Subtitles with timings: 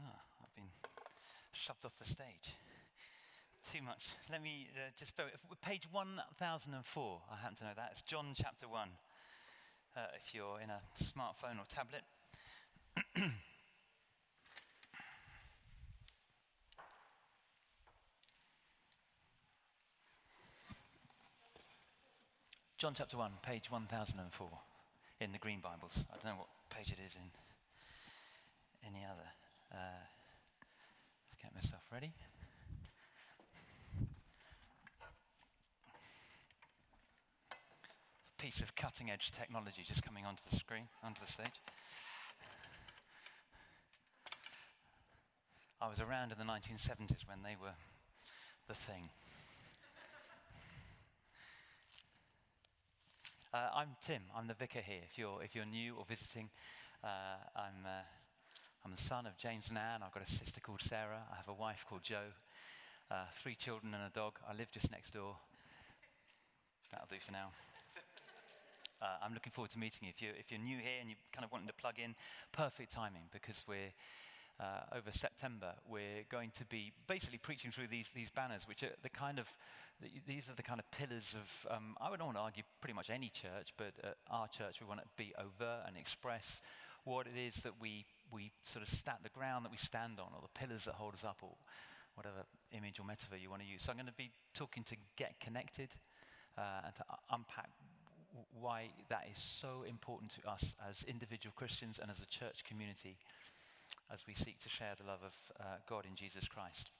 [0.00, 0.70] Oh, I've been
[1.52, 2.54] shoved off the stage.
[3.72, 4.08] Too much.
[4.30, 5.24] Let me uh, just go.
[5.62, 7.90] Page 1004, I happen to know that.
[7.92, 8.88] It's John chapter 1.
[9.96, 12.02] Uh, if you're in a smartphone or tablet.
[22.78, 24.48] John chapter 1, page 1004
[25.20, 26.04] in the Green Bibles.
[26.10, 27.30] I don't know what page it is in
[28.86, 29.28] any other.
[29.72, 30.02] Uh,
[31.28, 32.12] let's get myself ready.
[38.38, 41.60] Piece of cutting edge technology just coming onto the screen, onto the stage.
[45.82, 47.74] I was around in the 1970s when they were
[48.68, 49.10] the thing.
[53.52, 54.22] Uh, I'm Tim.
[54.36, 55.00] I'm the vicar here.
[55.10, 56.50] If you're, if you're new or visiting,
[57.02, 58.02] uh, I'm, uh,
[58.84, 60.02] I'm the son of James and Anne.
[60.02, 61.22] I've got a sister called Sarah.
[61.30, 62.32] I have a wife called Jo,
[63.10, 64.38] Uh, three children and a dog.
[64.48, 65.36] I live just next door.
[66.90, 67.50] That'll do for now.
[69.02, 70.10] Uh, I'm looking forward to meeting you.
[70.10, 72.14] If you're, if you're new here and you're kind of wanting to plug in,
[72.52, 73.92] perfect timing because we're
[74.58, 78.94] uh, over September, we're going to be basically preaching through these, these banners, which are
[79.02, 79.56] the kind of,
[80.26, 83.10] these are the kind of pillars of, um, I would want to argue pretty much
[83.10, 86.60] any church, but at our church we want to be overt and express
[87.04, 90.28] what it is that we, we sort of stat the ground that we stand on,
[90.34, 91.54] or the pillars that hold us up, or
[92.14, 93.82] whatever image or metaphor you want to use.
[93.82, 95.90] So I'm going to be talking to get connected
[96.58, 97.70] uh, and to unpack
[98.52, 103.16] why that is so important to us as individual Christians and as a church community
[104.12, 106.90] as we seek to share the love of uh, God in Jesus Christ.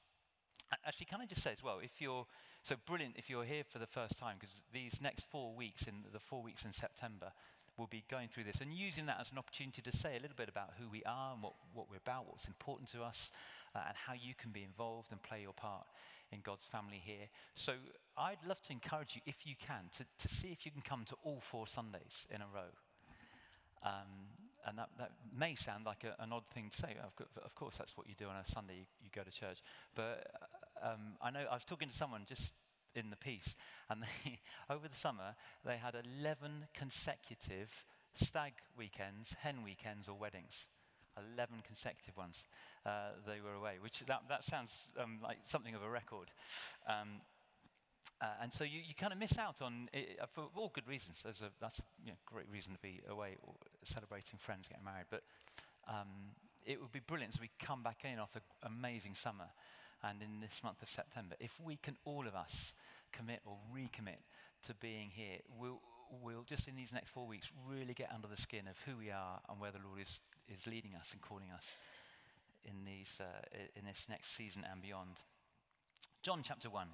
[0.86, 2.26] Actually, can I just say as well, if you're
[2.62, 6.04] so brilliant, if you're here for the first time, because these next four weeks, in
[6.12, 7.32] the four weeks in September,
[7.80, 10.36] we'll be going through this and using that as an opportunity to say a little
[10.36, 13.32] bit about who we are and what, what we're about, what's important to us,
[13.74, 15.86] uh, and how you can be involved and play your part
[16.30, 17.32] in God's family here.
[17.54, 17.72] So
[18.18, 21.04] I'd love to encourage you, if you can, to, to see if you can come
[21.06, 22.68] to all four Sundays in a row.
[23.82, 24.28] Um,
[24.66, 26.96] and that, that may sound like a, an odd thing to say.
[27.02, 29.62] Of, of, course, that's what you do on a Sunday, you, you go to church.
[29.94, 30.30] But
[30.84, 32.52] uh, um, I know I was talking to someone just
[32.94, 33.54] in the piece,
[33.88, 34.40] and they,
[34.70, 35.34] over the summer,
[35.64, 37.84] they had 11 consecutive
[38.14, 40.66] stag weekends, hen weekends, or weddings.
[41.36, 42.36] 11 consecutive ones
[42.86, 46.30] uh, they were away, which that, that sounds um, like something of a record.
[46.88, 47.20] Um,
[48.20, 50.86] uh, and so you, you kind of miss out on, it, uh, for all good
[50.86, 51.22] reasons.
[51.24, 53.36] A, that's a you know, great reason to be away
[53.84, 55.06] celebrating friends getting married.
[55.10, 55.22] But
[55.88, 56.36] um,
[56.66, 59.46] it would be brilliant as we come back in after an amazing summer
[60.02, 62.72] and in this month of September, if we can all of us
[63.12, 64.22] commit or recommit
[64.66, 65.80] to being here, we'll,
[66.22, 69.10] we'll just in these next four weeks really get under the skin of who we
[69.10, 71.64] are and where the Lord is, is leading us and calling us
[72.64, 73.46] in, these, uh,
[73.76, 75.16] in this next season and beyond.
[76.22, 76.88] John chapter 1.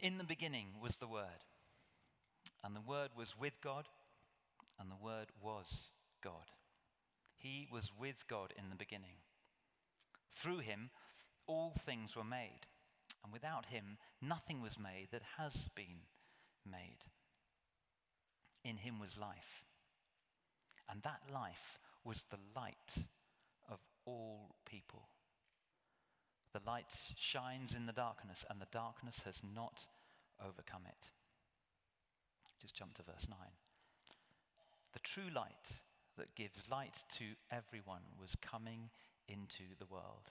[0.00, 1.46] In the beginning was the Word,
[2.64, 3.86] and the Word was with God,
[4.80, 5.88] and the Word was
[6.22, 6.50] God.
[7.36, 9.18] He was with God in the beginning.
[10.32, 10.90] Through him,
[11.46, 12.66] all things were made,
[13.22, 16.06] and without him, nothing was made that has been
[16.68, 17.04] made.
[18.64, 19.64] In him was life,
[20.88, 23.06] and that life was the light
[23.70, 25.08] of all people.
[26.52, 29.86] The light shines in the darkness, and the darkness has not
[30.40, 31.08] overcome it.
[32.60, 33.38] Just jump to verse 9.
[34.92, 35.80] The true light
[36.18, 38.90] that gives light to everyone was coming
[39.26, 40.30] into the world.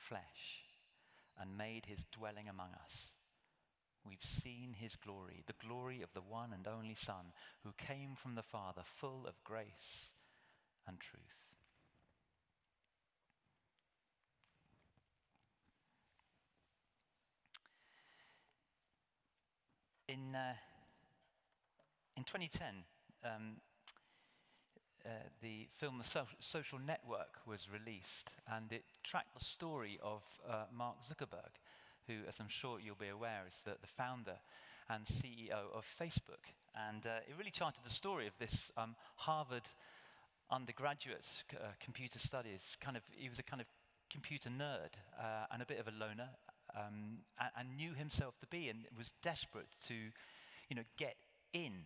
[0.00, 0.64] flesh
[1.38, 3.10] and made his dwelling among us.
[4.04, 7.32] We've seen his glory, the glory of the one and only Son
[7.64, 10.08] who came from the Father, full of grace
[10.86, 11.20] and truth.
[20.08, 20.54] In, uh,
[22.16, 22.84] in 2010,
[23.24, 23.60] um,
[25.04, 30.64] uh, the film The Social Network was released, and it tracked the story of uh,
[30.72, 31.58] Mark Zuckerberg,
[32.06, 34.38] who, as I'm sure you'll be aware, is the, the founder
[34.88, 36.52] and CEO of Facebook.
[36.74, 39.64] And uh, it really charted the story of this um, Harvard
[40.50, 42.76] undergraduate uh, computer studies.
[42.80, 43.66] Kind of, he was a kind of
[44.10, 46.30] computer nerd uh, and a bit of a loner,
[46.76, 49.94] um, and, and, knew himself to be, and was desperate to,
[50.68, 51.16] you know, get
[51.52, 51.84] in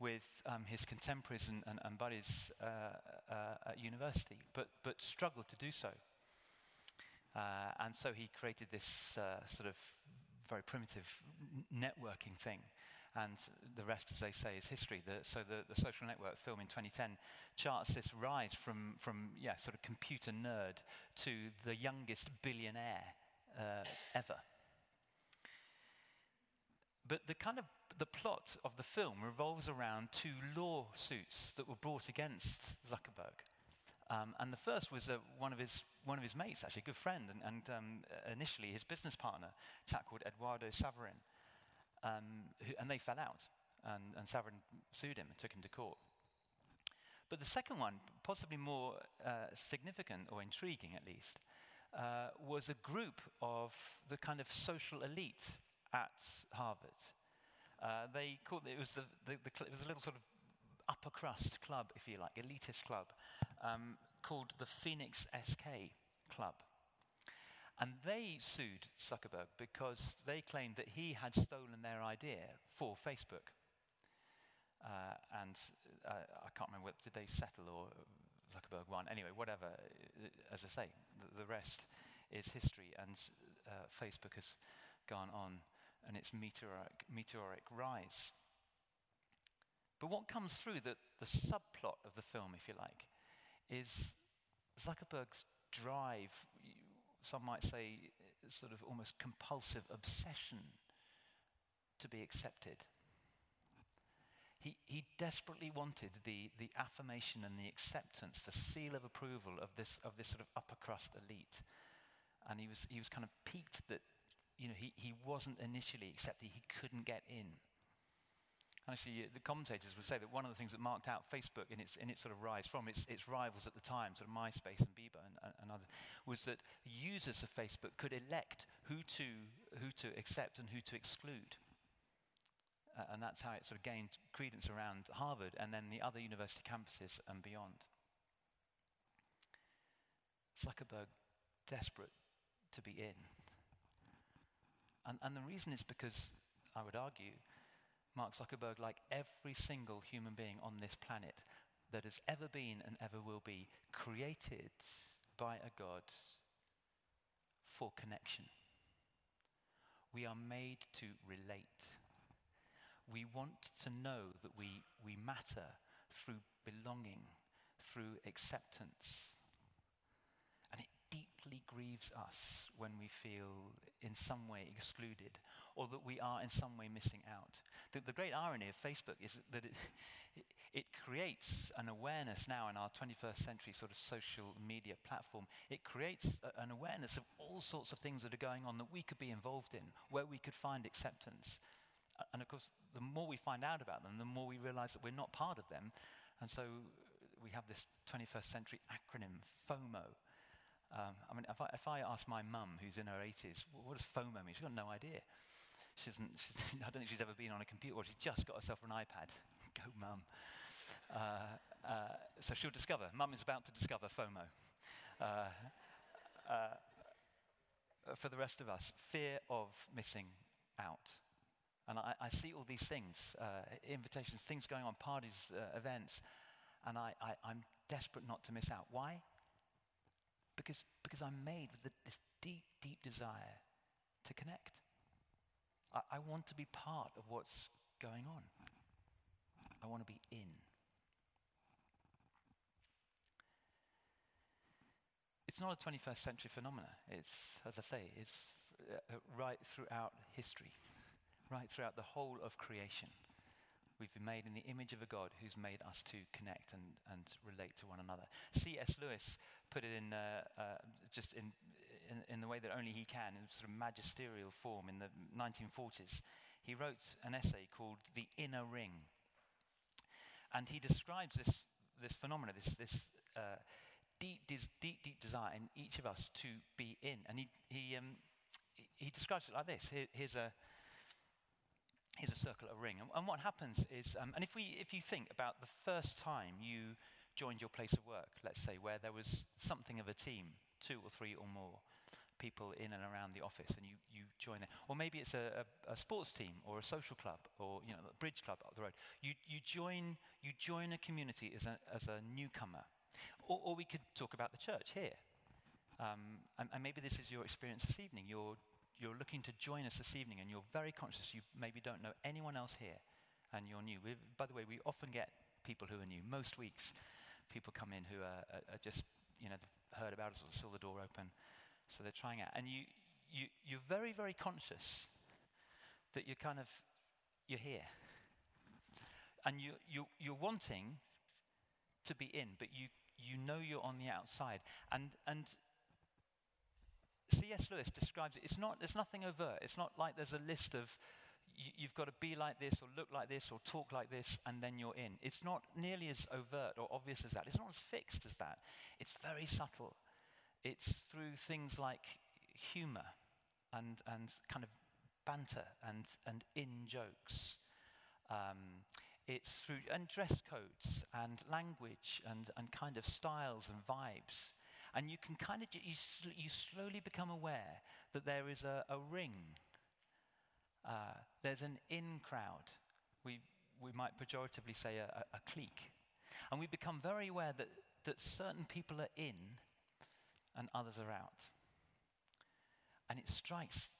[0.00, 2.66] with um, his contemporaries and, and, and buddies uh,
[3.30, 5.88] uh, at university, but but struggled to do so.
[7.36, 9.76] Uh, and so he created this uh, sort of
[10.48, 11.06] very primitive
[11.72, 12.60] networking thing
[13.16, 13.38] and
[13.76, 15.02] the rest, as they say, is history.
[15.04, 17.16] The, so the, the social network film in 2010
[17.56, 20.78] charts this rise from, from yeah, sort of computer nerd
[21.24, 21.30] to
[21.64, 23.14] the youngest billionaire
[23.58, 23.84] uh,
[24.14, 24.36] ever.
[27.08, 27.64] But the kind of
[27.98, 33.42] the plot of the film revolves around two lawsuits that were brought against Zuckerberg.
[34.10, 36.88] Um, and the first was uh, one, of his, one of his mates, actually, a
[36.88, 38.00] good friend, and, and um,
[38.32, 41.18] initially his business partner, a chap called Eduardo Saverin.
[42.04, 43.42] Um, who, and they fell out,
[43.84, 44.28] and, and
[44.92, 45.98] sued him and took him to court.
[47.28, 48.94] But the second one, possibly more
[49.26, 51.40] uh, significant or intriguing at least,
[51.96, 53.74] uh, was a group of
[54.08, 55.58] the kind of social elite
[55.92, 56.12] at
[56.52, 56.98] Harvard.
[57.82, 60.22] Uh, they called it, was the, the, the it was a little sort of
[60.88, 63.06] upper crust club, if you like, elitist club,
[63.62, 65.92] um, called the Phoenix SK
[66.34, 66.54] Club.
[67.80, 73.54] And they sued Zuckerberg because they claimed that he had stolen their idea for Facebook.
[74.84, 75.54] Uh, and
[76.06, 77.86] uh, I can't remember, whether, did they settle or
[78.50, 79.06] Zuckerberg won?
[79.10, 79.66] Anyway, whatever.
[79.66, 80.88] Uh, as I say,
[81.20, 81.84] the, the rest
[82.32, 82.90] is history.
[82.98, 83.14] And
[83.68, 84.54] uh, Facebook has
[85.08, 85.62] gone on
[86.08, 88.32] and its meteoric, meteoric rise.
[90.00, 93.06] But what comes through the, the subplot of the film, if you like,
[93.70, 94.14] is
[94.80, 96.32] Zuckerberg's drive
[97.22, 97.98] some might say,
[98.48, 100.58] sort of almost compulsive obsession
[102.00, 102.84] to be accepted.
[104.58, 109.68] He, he desperately wanted the, the affirmation and the acceptance, the seal of approval of
[109.76, 111.62] this, of this sort of upper crust elite.
[112.48, 114.00] And he was, he was kind of piqued that
[114.58, 117.58] you know, he, he wasn't initially accepted, he couldn't get in.
[118.90, 121.78] Actually, the commentators would say that one of the things that marked out Facebook in
[121.78, 124.34] its, in its sort of rise from its, its rivals at the time, sort of
[124.34, 125.88] MySpace and and, and, and others,
[126.24, 129.28] was that users of Facebook could elect who to,
[129.76, 131.60] who to accept and who to exclude.
[132.98, 136.18] Uh, and that's how it sort of gained credence around Harvard and then the other
[136.18, 137.84] university campuses and beyond.
[140.58, 141.12] Zuckerberg,
[141.68, 142.10] desperate
[142.74, 143.37] to be in.
[145.08, 146.30] And, and the reason is because,
[146.76, 147.32] I would argue,
[148.14, 151.34] Mark Zuckerberg, like every single human being on this planet
[151.92, 154.70] that has ever been and ever will be, created
[155.38, 156.02] by a God
[157.72, 158.44] for connection.
[160.12, 161.88] We are made to relate.
[163.10, 165.68] We want to know that we, we matter
[166.12, 167.22] through belonging,
[167.80, 169.37] through acceptance.
[171.48, 173.72] Deeply grieves us when we feel
[174.02, 175.38] in some way excluded
[175.76, 177.60] or that we are in some way missing out.
[177.92, 179.72] The, the great irony of Facebook is that it,
[180.36, 185.46] it, it, creates an awareness now in our 21st century sort of social media platform.
[185.70, 188.92] It creates a, an awareness of all sorts of things that are going on that
[188.92, 191.58] we could be involved in, where we could find acceptance.
[192.32, 195.02] And of course, the more we find out about them, the more we realize that
[195.02, 195.92] we're not part of them.
[196.40, 196.62] And so
[197.42, 200.12] we have this 21st century acronym, FOMO.
[200.92, 203.98] Um, I mean, if I, if I ask my mum, who's in her 80s, what
[203.98, 204.54] does FOMO mean?
[204.54, 205.20] She's got no idea.
[205.94, 206.16] She she's,
[206.80, 208.90] I don't think she's ever been on a computer, or she's just got herself an
[208.90, 209.28] iPad.
[209.76, 210.22] Go, mum.
[211.12, 213.04] Uh, uh, so she'll discover.
[213.14, 214.48] Mum is about to discover FOMO.
[215.20, 215.24] Uh,
[216.48, 216.74] uh,
[218.16, 220.26] for the rest of us, fear of missing
[220.80, 221.10] out.
[221.88, 226.20] And I, I see all these things uh, invitations, things going on, parties, uh, events,
[226.86, 228.86] and I, I, am desperate not to miss out.
[228.90, 229.22] Why?
[230.68, 233.56] Because, because I'm made with the, this deep, deep desire
[234.26, 234.76] to connect.
[235.94, 237.70] I, I want to be part of what's
[238.02, 238.42] going on.
[239.82, 240.60] I want to be in.
[245.48, 246.90] It's not a 21st century phenomenon.
[247.08, 247.32] It's,
[247.66, 248.52] as I say, it's
[248.92, 250.72] uh, right throughout history,
[251.50, 253.08] right throughout the whole of creation.
[253.98, 256.82] We've been made in the image of a God who's made us to connect and,
[257.10, 258.28] and relate to one another.
[258.52, 258.94] C.S.
[259.00, 259.38] Lewis
[259.70, 260.62] put it in uh, uh,
[261.12, 261.52] just in,
[262.10, 265.08] in, in, the way that only he can, in sort of magisterial form in the
[265.36, 266.20] 1940s.
[266.62, 268.92] He wrote an essay called The Inner Ring.
[270.54, 271.64] And he describes this,
[272.00, 273.60] this phenomenon, this, this uh,
[274.18, 277.18] deep, des- deep, deep desire in each of us to be in.
[277.28, 278.16] And he, he, um,
[278.96, 279.88] he describes it like this.
[279.90, 280.52] Here, here's a
[282.18, 282.96] here's a circle, a ring.
[283.00, 286.18] And, and what happens is, um, and if, we, if you think about the first
[286.18, 286.98] time you
[287.38, 290.46] joined your place of work, let's say, where there was something of a team,
[290.84, 291.78] two or three or more
[292.38, 294.68] people in and around the office, and you, you join there.
[294.88, 298.02] Or maybe it's a, a, a sports team or a social club or you know,
[298.02, 298.92] a bridge club up the road.
[299.22, 302.86] You, you, join, you join a community as a, as a newcomer.
[303.46, 305.18] Or, or we could talk about the church here.
[306.00, 308.24] Um, and, and maybe this is your experience this evening.
[308.28, 308.54] You're,
[308.98, 312.14] you're looking to join us this evening, and you're very conscious you maybe don't know
[312.24, 312.98] anyone else here,
[313.52, 313.98] and you're new.
[314.04, 315.30] we by the way, we often get
[315.64, 316.20] people who are new.
[316.28, 316.92] Most weeks,
[317.52, 319.04] people come in who are, are, are just,
[319.40, 319.56] you know,
[319.92, 321.30] heard about us or saw the door open,
[321.88, 322.48] so they're trying out.
[322.54, 322.84] And you,
[323.30, 325.06] you, you're very, very conscious
[326.14, 326.68] that you're kind of,
[327.46, 327.86] you're here.
[329.46, 330.98] And you, you, you're wanting
[332.06, 334.60] to be in, but you, you know you're on the outside.
[334.92, 335.44] And, and
[337.32, 337.68] C.S.
[337.70, 338.42] Lewis describes it.
[338.44, 339.58] It's not, there's nothing overt.
[339.62, 340.96] It's not like there's a list of
[341.58, 344.38] you, have got to be like this or look like this or talk like this
[344.46, 345.18] and then you're in.
[345.22, 347.44] It's not nearly as overt or obvious as that.
[347.46, 348.58] It's not as fixed as that.
[349.00, 349.96] It's very subtle.
[350.64, 352.20] It's through things like
[352.72, 353.04] humor
[353.72, 354.70] and, and kind of
[355.26, 357.56] banter and, and in jokes.
[358.30, 358.84] Um,
[359.26, 364.52] it's through and dress codes and language and, and kind of styles and vibes.
[364.94, 365.94] And you can kind of, you,
[366.36, 367.82] you slowly become aware
[368.14, 369.58] that there is a, a ring.
[370.88, 372.64] Uh, there's an in crowd.
[373.24, 373.40] We,
[373.80, 375.92] we might pejoratively say a, a, a clique.
[376.50, 377.68] And we become very aware that,
[378.06, 379.34] that certain people are in
[380.56, 381.42] and others are out.
[383.10, 383.90] And it strikes,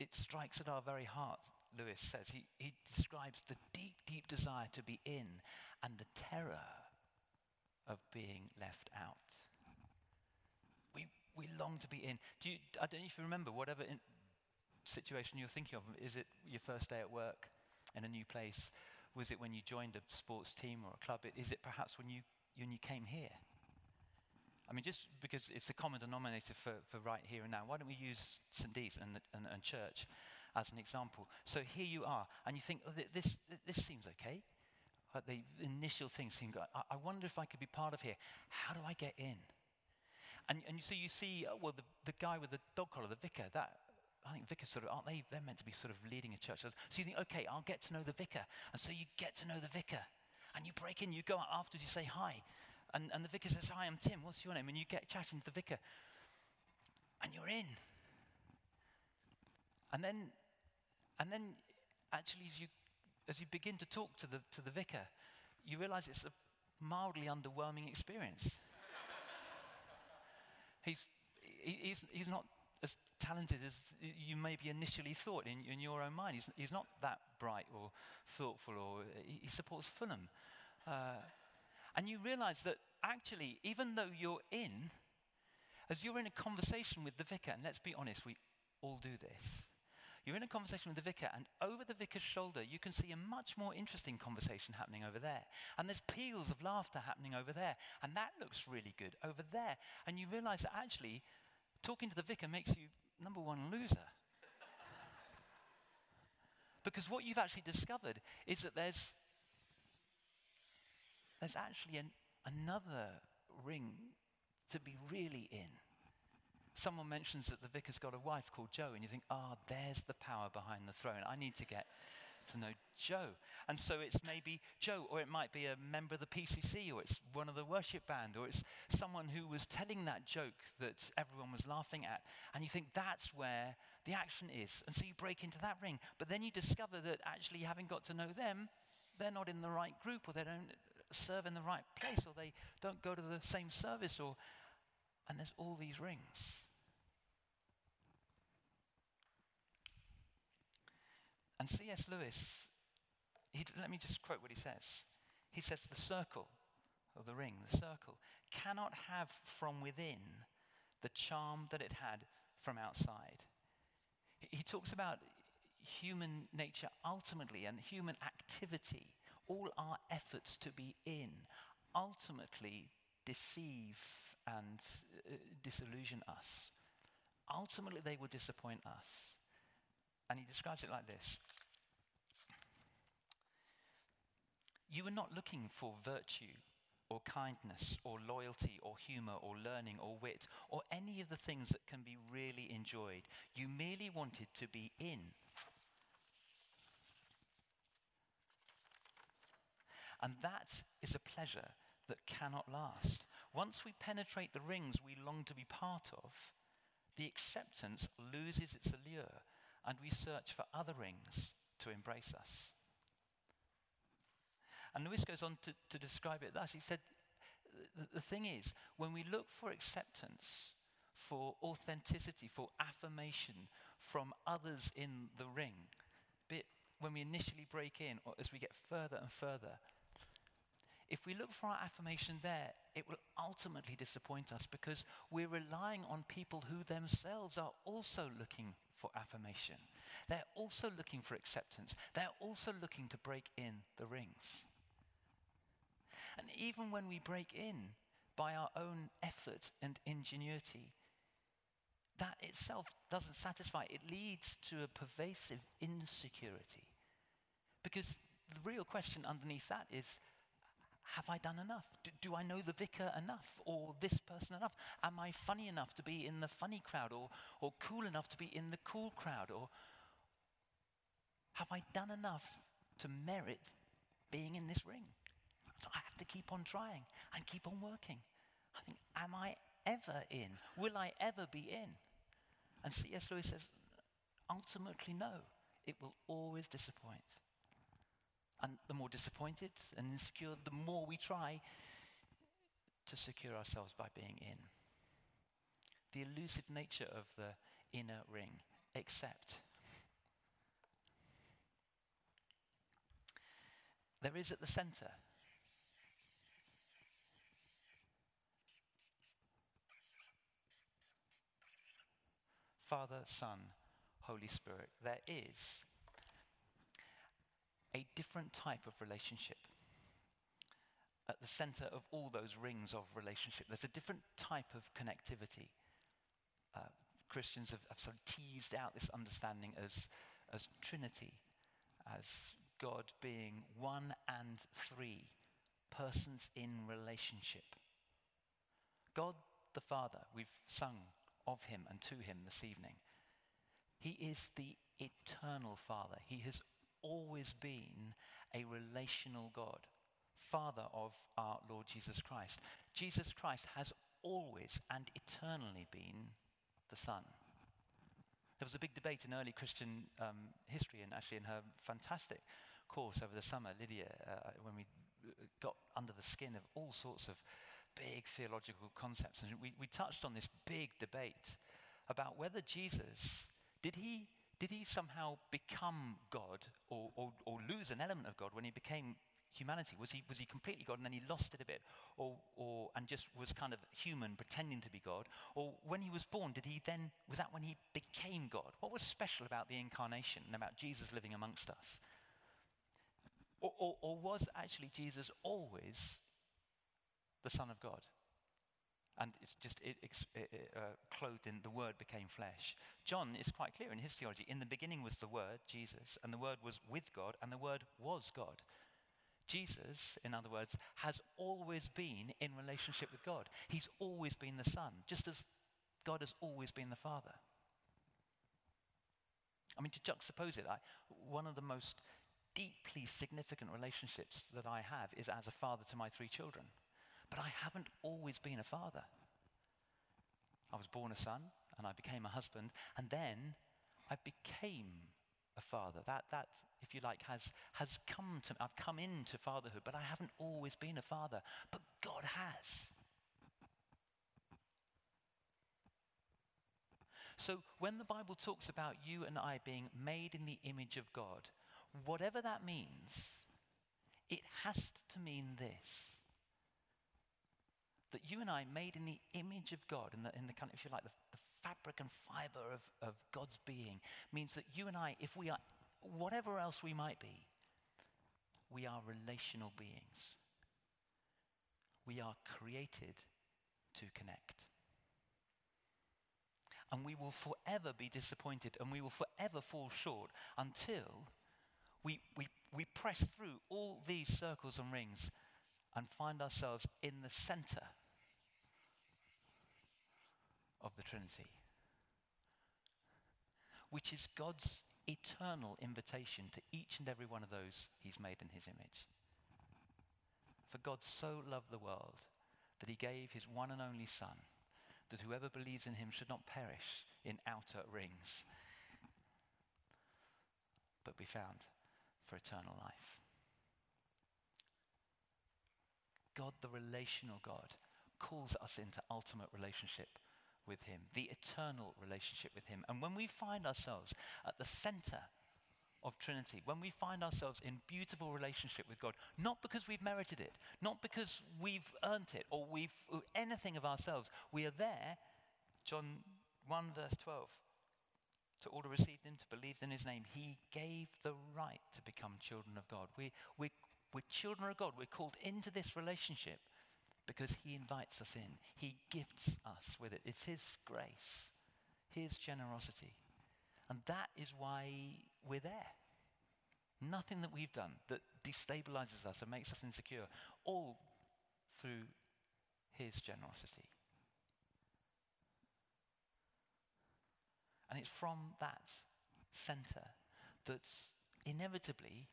[0.00, 1.40] it strikes at our very heart,
[1.78, 2.26] Lewis says.
[2.32, 5.42] He, he describes the deep, deep desire to be in
[5.82, 6.64] and the terror
[7.86, 9.16] of being left out.
[10.94, 12.18] We, we long to be in.
[12.40, 13.98] Do you, I don't know if you remember, whatever in,
[14.84, 15.82] situation you're thinking of.
[16.04, 17.48] Is it your first day at work
[17.96, 18.70] in a new place?
[19.14, 21.20] Was it when you joined a sports team or a club?
[21.36, 22.20] Is it perhaps when you,
[22.58, 23.34] when you came here?
[24.68, 27.76] I mean, just because it's the common denominator for, for right here and now, why
[27.76, 28.72] don't we use St.
[28.72, 30.06] Dee's and, and, and, church
[30.56, 31.28] as an example?
[31.44, 33.36] So here you are, and you think, oh, this,
[33.66, 34.42] this seems okay.
[35.14, 38.16] Uh, the initial thing seemed, I, I, wonder if I could be part of here.
[38.48, 39.36] How do I get in?
[40.48, 43.06] And, and you so you see, uh, well, the, the guy with the dog collar,
[43.06, 43.70] the vicar, that,
[44.26, 45.22] I think vicars sort of, aren't they?
[45.30, 46.62] They're meant to be sort of leading a church.
[46.62, 48.40] So you think, okay, I'll get to know the vicar.
[48.72, 50.00] And so you get to know the vicar.
[50.56, 52.42] And you break in, you go out afterwards, you say hi.
[52.94, 54.20] And, and the vicar says, Hi, I'm Tim.
[54.22, 54.68] What's your name?
[54.68, 55.78] And you get chatting to the vicar.
[57.22, 57.66] And you're in.
[59.92, 60.30] And then,
[61.18, 61.54] and then
[62.12, 62.68] actually, as you,
[63.28, 65.08] as you begin to talk to the, to the vicar,
[65.66, 66.30] you realize it's a
[66.80, 68.42] mildly underwhelming experience.
[70.82, 71.04] he's,
[71.40, 72.44] he, he's, he's not
[72.82, 76.34] as talented as you maybe initially thought in, in your own mind.
[76.34, 77.90] He's, he's not that bright or
[78.28, 80.28] thoughtful, or he, he supports Fulham.
[80.86, 81.22] Uh,
[81.96, 84.90] and you realize that actually, even though you're in,
[85.88, 88.36] as you're in a conversation with the vicar, and let's be honest, we
[88.82, 89.62] all do this.
[90.24, 93.12] You're in a conversation with the vicar, and over the vicar's shoulder, you can see
[93.12, 95.42] a much more interesting conversation happening over there.
[95.78, 99.76] And there's peals of laughter happening over there, and that looks really good over there.
[100.06, 101.22] And you realize that actually,
[101.84, 102.88] talking to the vicar makes you,
[103.22, 104.08] number one, loser.
[106.84, 109.12] because what you've actually discovered is that there's
[111.40, 112.10] there's actually an,
[112.46, 113.20] another
[113.64, 113.92] ring
[114.72, 115.68] to be really in.
[116.74, 119.56] Someone mentions that the vicar's got a wife called Joe, and you think, ah, oh,
[119.68, 121.22] there's the power behind the throne.
[121.28, 121.86] I need to get
[122.52, 123.36] to know Joe.
[123.68, 127.00] And so it's maybe Joe, or it might be a member of the PCC, or
[127.00, 131.10] it's one of the worship band, or it's someone who was telling that joke that
[131.16, 132.22] everyone was laughing at.
[132.54, 134.82] And you think that's where the action is.
[134.86, 135.98] And so you break into that ring.
[136.18, 138.68] But then you discover that actually, having got to know them,
[139.18, 140.74] they're not in the right group, or they don't
[141.10, 144.34] serve in the right place or they don't go to the same service or
[145.28, 146.64] and there's all these rings.
[151.58, 152.04] And C.S.
[152.10, 152.66] Lewis,
[153.54, 155.04] he, let me just quote what he says.
[155.50, 156.48] He says, The circle
[157.18, 158.18] of the ring, the circle,
[158.50, 160.18] cannot have from within
[161.02, 162.20] the charm that it had
[162.60, 163.42] from outside.
[164.38, 165.18] He, he talks about
[165.80, 169.10] human nature ultimately and human activity
[169.46, 171.28] all our efforts to be in
[171.94, 172.88] ultimately
[173.24, 174.00] deceive
[174.46, 174.80] and
[175.30, 176.72] uh, disillusion us.
[177.54, 179.06] Ultimately, they will disappoint us.
[180.28, 181.38] And he describes it like this
[184.90, 186.54] You are not looking for virtue
[187.10, 191.68] or kindness or loyalty or humor or learning or wit or any of the things
[191.68, 193.22] that can be really enjoyed.
[193.54, 195.20] You merely wanted to be in
[200.24, 201.68] And that is a pleasure
[202.08, 203.26] that cannot last.
[203.52, 206.50] Once we penetrate the rings we long to be part of,
[207.18, 209.42] the acceptance loses its allure
[209.86, 211.50] and we search for other rings
[211.80, 212.70] to embrace us.
[214.94, 216.72] And Lewis goes on to, to describe it thus.
[216.72, 217.00] He said,
[217.96, 220.72] the, the thing is, when we look for acceptance,
[221.16, 223.54] for authenticity, for affirmation
[223.98, 225.88] from others in the ring,
[226.48, 226.66] bit
[227.00, 229.78] when we initially break in or as we get further and further,
[231.10, 236.02] if we look for our affirmation there, it will ultimately disappoint us because we're relying
[236.08, 239.76] on people who themselves are also looking for affirmation.
[240.28, 241.94] They're also looking for acceptance.
[242.14, 244.62] They're also looking to break in the rings.
[246.38, 247.90] And even when we break in
[248.36, 250.92] by our own effort and ingenuity,
[252.18, 253.84] that itself doesn't satisfy.
[253.90, 256.88] It leads to a pervasive insecurity.
[257.82, 258.16] Because
[258.52, 260.18] the real question underneath that is
[261.16, 261.84] have I done enough?
[262.02, 264.74] Do, do, I know the vicar enough or this person enough?
[265.02, 267.28] Am I funny enough to be in the funny crowd or,
[267.60, 269.50] or cool enough to be in the cool crowd?
[269.54, 269.68] Or
[271.54, 272.58] have I done enough
[273.00, 273.70] to merit
[274.30, 275.04] being in this ring?
[276.14, 277.02] Have to keep on trying
[277.34, 278.18] and keep on working.
[278.76, 280.58] I think, am I ever in?
[280.78, 281.90] Will I ever be in?
[282.84, 283.26] And C.S.
[283.32, 283.66] Lewis says,
[284.48, 285.32] ultimately, no.
[285.86, 287.24] It will always disappoint.
[288.62, 291.60] And the more disappointed and insecure, the more we try
[293.10, 294.58] to secure ourselves by being in.
[296.12, 297.54] The elusive nature of the
[297.92, 298.60] inner ring,
[298.94, 299.54] except
[304.22, 305.10] there is at the center
[312.86, 313.58] Father, Son,
[314.22, 314.88] Holy Spirit.
[315.02, 315.80] There is
[317.94, 319.58] a different type of relationship.
[321.28, 325.68] At the center of all those rings of relationship, there's a different type of connectivity.
[326.76, 326.80] Uh,
[327.28, 330.06] Christians have, have, sort of teased out this understanding as,
[330.52, 331.34] as Trinity,
[332.14, 335.24] as God being one and three
[335.90, 337.64] persons in relationship.
[339.14, 339.34] God
[339.72, 340.96] the Father, we've sung
[341.46, 342.94] of him and to him this evening.
[343.98, 346.18] He is the eternal Father.
[346.26, 346.60] He has
[347.02, 348.14] always been
[348.54, 349.86] a relational God,
[350.50, 352.60] Father of our Lord Jesus Christ.
[352.94, 356.30] Jesus Christ has always and eternally been
[356.90, 357.22] the Son.
[358.58, 362.40] There was a big debate in early Christian um, history, and actually in her fantastic
[362.88, 364.86] course over the summer, Lydia, uh, when we
[365.60, 367.42] got under the skin of all sorts of
[367.96, 371.56] big theological concepts, and we, we touched on this big debate
[372.08, 373.46] about whether Jesus,
[373.82, 374.28] did he
[374.58, 378.70] did he somehow become God or, or, or, lose an element of God when he
[378.70, 379.16] became
[379.52, 379.96] humanity?
[379.98, 381.82] Was he, was he completely God and then he lost it a bit?
[382.16, 385.26] Or, or, and just was kind of human, pretending to be God?
[385.54, 388.72] Or when he was born, did he then, was that when he became God?
[388.80, 391.98] What was special about the incarnation and about Jesus living amongst us?
[393.60, 396.18] Or, or, or was actually Jesus always
[397.44, 398.00] the Son of God?
[399.18, 402.76] and it's just it, it, uh, clothed in the word became flesh.
[403.04, 404.44] John is quite clear in his theology.
[404.48, 407.58] In the beginning was the word, Jesus, and the word was with God, and the
[407.58, 408.62] word was God.
[409.46, 413.48] Jesus, in other words, has always been in relationship with God.
[413.68, 415.44] He's always been the Son, just as
[416.04, 417.34] God has always been the Father.
[419.78, 420.76] I mean, to juxtapose it, I,
[421.08, 422.02] one of the most
[422.54, 426.66] deeply significant relationships that I have is as a father to my three children.
[427.30, 429.02] But I haven't always been a father.
[430.72, 431.40] I was born a son,
[431.78, 433.54] and I became a husband, and then
[434.10, 435.08] I became
[435.56, 436.00] a father.
[436.06, 436.48] That, that
[436.82, 440.74] if you like, has, has come to, I've come into fatherhood, but I haven't always
[440.74, 441.40] been a father.
[441.70, 442.88] But God has.
[447.36, 451.12] So when the Bible talks about you and I being made in the image of
[451.12, 451.48] God,
[452.04, 453.36] whatever that means,
[454.30, 456.13] it has to mean this
[458.14, 460.70] that you and I, made in the image of God, in the, in the kind
[460.72, 463.98] of, if you like, the, the fabric and fiber of, of God's being,
[464.32, 465.58] means that you and I, if we are
[466.00, 467.48] whatever else we might be,
[468.72, 470.36] we are relational beings.
[472.06, 473.16] We are created
[473.98, 474.62] to connect.
[476.92, 481.26] And we will forever be disappointed and we will forever fall short until
[482.04, 485.32] we, we, we press through all these circles and rings
[485.96, 487.88] and find ourselves in the center
[490.84, 491.48] of the Trinity,
[493.90, 498.48] which is God's eternal invitation to each and every one of those he's made in
[498.52, 499.06] his image.
[500.68, 502.16] For God so loved the world
[502.80, 504.44] that he gave his one and only Son,
[505.10, 508.44] that whoever believes in him should not perish in outer rings,
[511.04, 511.64] but be found
[512.26, 513.18] for eternal life.
[516.36, 517.74] God, the relational God,
[518.18, 520.18] calls us into ultimate relationship
[520.66, 522.84] with Him, the eternal relationship with Him.
[522.88, 524.12] And when we find ourselves
[524.46, 525.20] at the center
[526.02, 530.40] of Trinity, when we find ourselves in beautiful relationship with God, not because we've merited
[530.40, 532.92] it, not because we've earned it or we've
[533.34, 535.16] anything of ourselves, we are there,
[535.84, 536.18] John
[536.66, 537.48] 1 verse 12.
[538.62, 542.02] To all who received him, to believe in his name, he gave the right to
[542.02, 543.08] become children of God.
[543.18, 543.70] We, we,
[544.12, 544.92] we're children of God.
[544.96, 546.60] We're called into this relationship
[547.26, 548.58] because He invites us in.
[548.74, 550.20] He gifts us with it.
[550.24, 551.50] It's His grace,
[552.10, 553.14] His generosity.
[553.90, 555.92] And that is why we're there.
[557.00, 560.26] Nothing that we've done that destabilizes us and makes us insecure,
[560.64, 560.96] all
[561.80, 562.08] through
[562.92, 563.88] His generosity.
[567.90, 568.82] And it's from that
[569.52, 570.08] center
[570.66, 571.10] that's
[571.46, 572.26] inevitably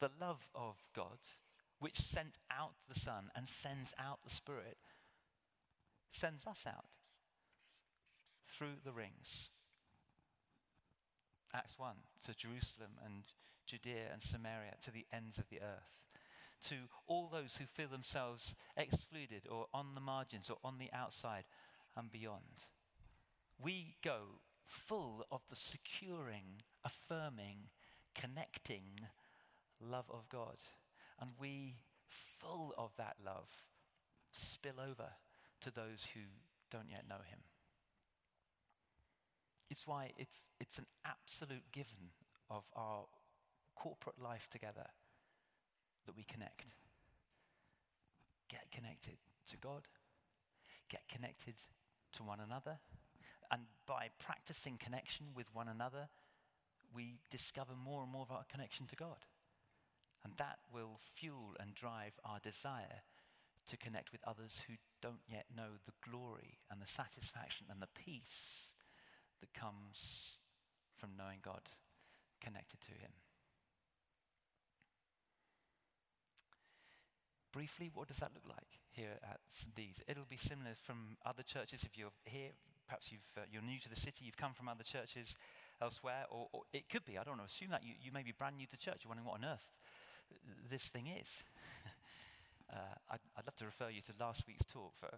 [0.00, 1.18] the love of God
[1.84, 4.78] which sent out the Son and sends out the Spirit,
[6.10, 6.86] sends us out
[8.48, 9.50] through the rings.
[11.52, 11.92] Acts 1
[12.24, 13.24] to Jerusalem and
[13.66, 16.14] Judea and Samaria, to the ends of the earth,
[16.68, 16.74] to
[17.06, 21.44] all those who feel themselves excluded or on the margins or on the outside
[21.98, 22.64] and beyond.
[23.62, 27.68] We go full of the securing, affirming,
[28.14, 29.00] connecting
[29.78, 30.56] love of God.
[31.20, 31.76] And we,
[32.08, 33.48] full of that love,
[34.32, 35.10] spill over
[35.60, 36.20] to those who
[36.70, 37.40] don't yet know him.
[39.70, 42.12] It's why it's, it's an absolute given
[42.50, 43.04] of our
[43.74, 44.86] corporate life together
[46.06, 46.66] that we connect.
[48.48, 49.16] Get connected
[49.50, 49.82] to God,
[50.90, 51.54] get connected
[52.16, 52.78] to one another,
[53.50, 56.08] and by practicing connection with one another,
[56.94, 59.24] we discover more and more of our connection to God.
[60.24, 63.04] And that will fuel and drive our desire
[63.68, 67.92] to connect with others who don't yet know the glory and the satisfaction and the
[67.94, 68.72] peace
[69.40, 70.38] that comes
[70.96, 71.62] from knowing God
[72.40, 73.12] connected to Him.
[77.52, 80.02] Briefly, what does that look like here at St.
[80.08, 81.84] It'll be similar from other churches.
[81.84, 82.50] If you're here,
[82.86, 85.34] perhaps you are uh, new to the city, you've come from other churches
[85.80, 88.32] elsewhere, or, or it could be, I don't know, assume that you, you may be
[88.32, 89.02] brand new to church.
[89.02, 89.68] You're wondering what on earth
[90.70, 91.28] this thing is.
[92.72, 95.08] uh, I'd, I'd love to refer you to last week's talk for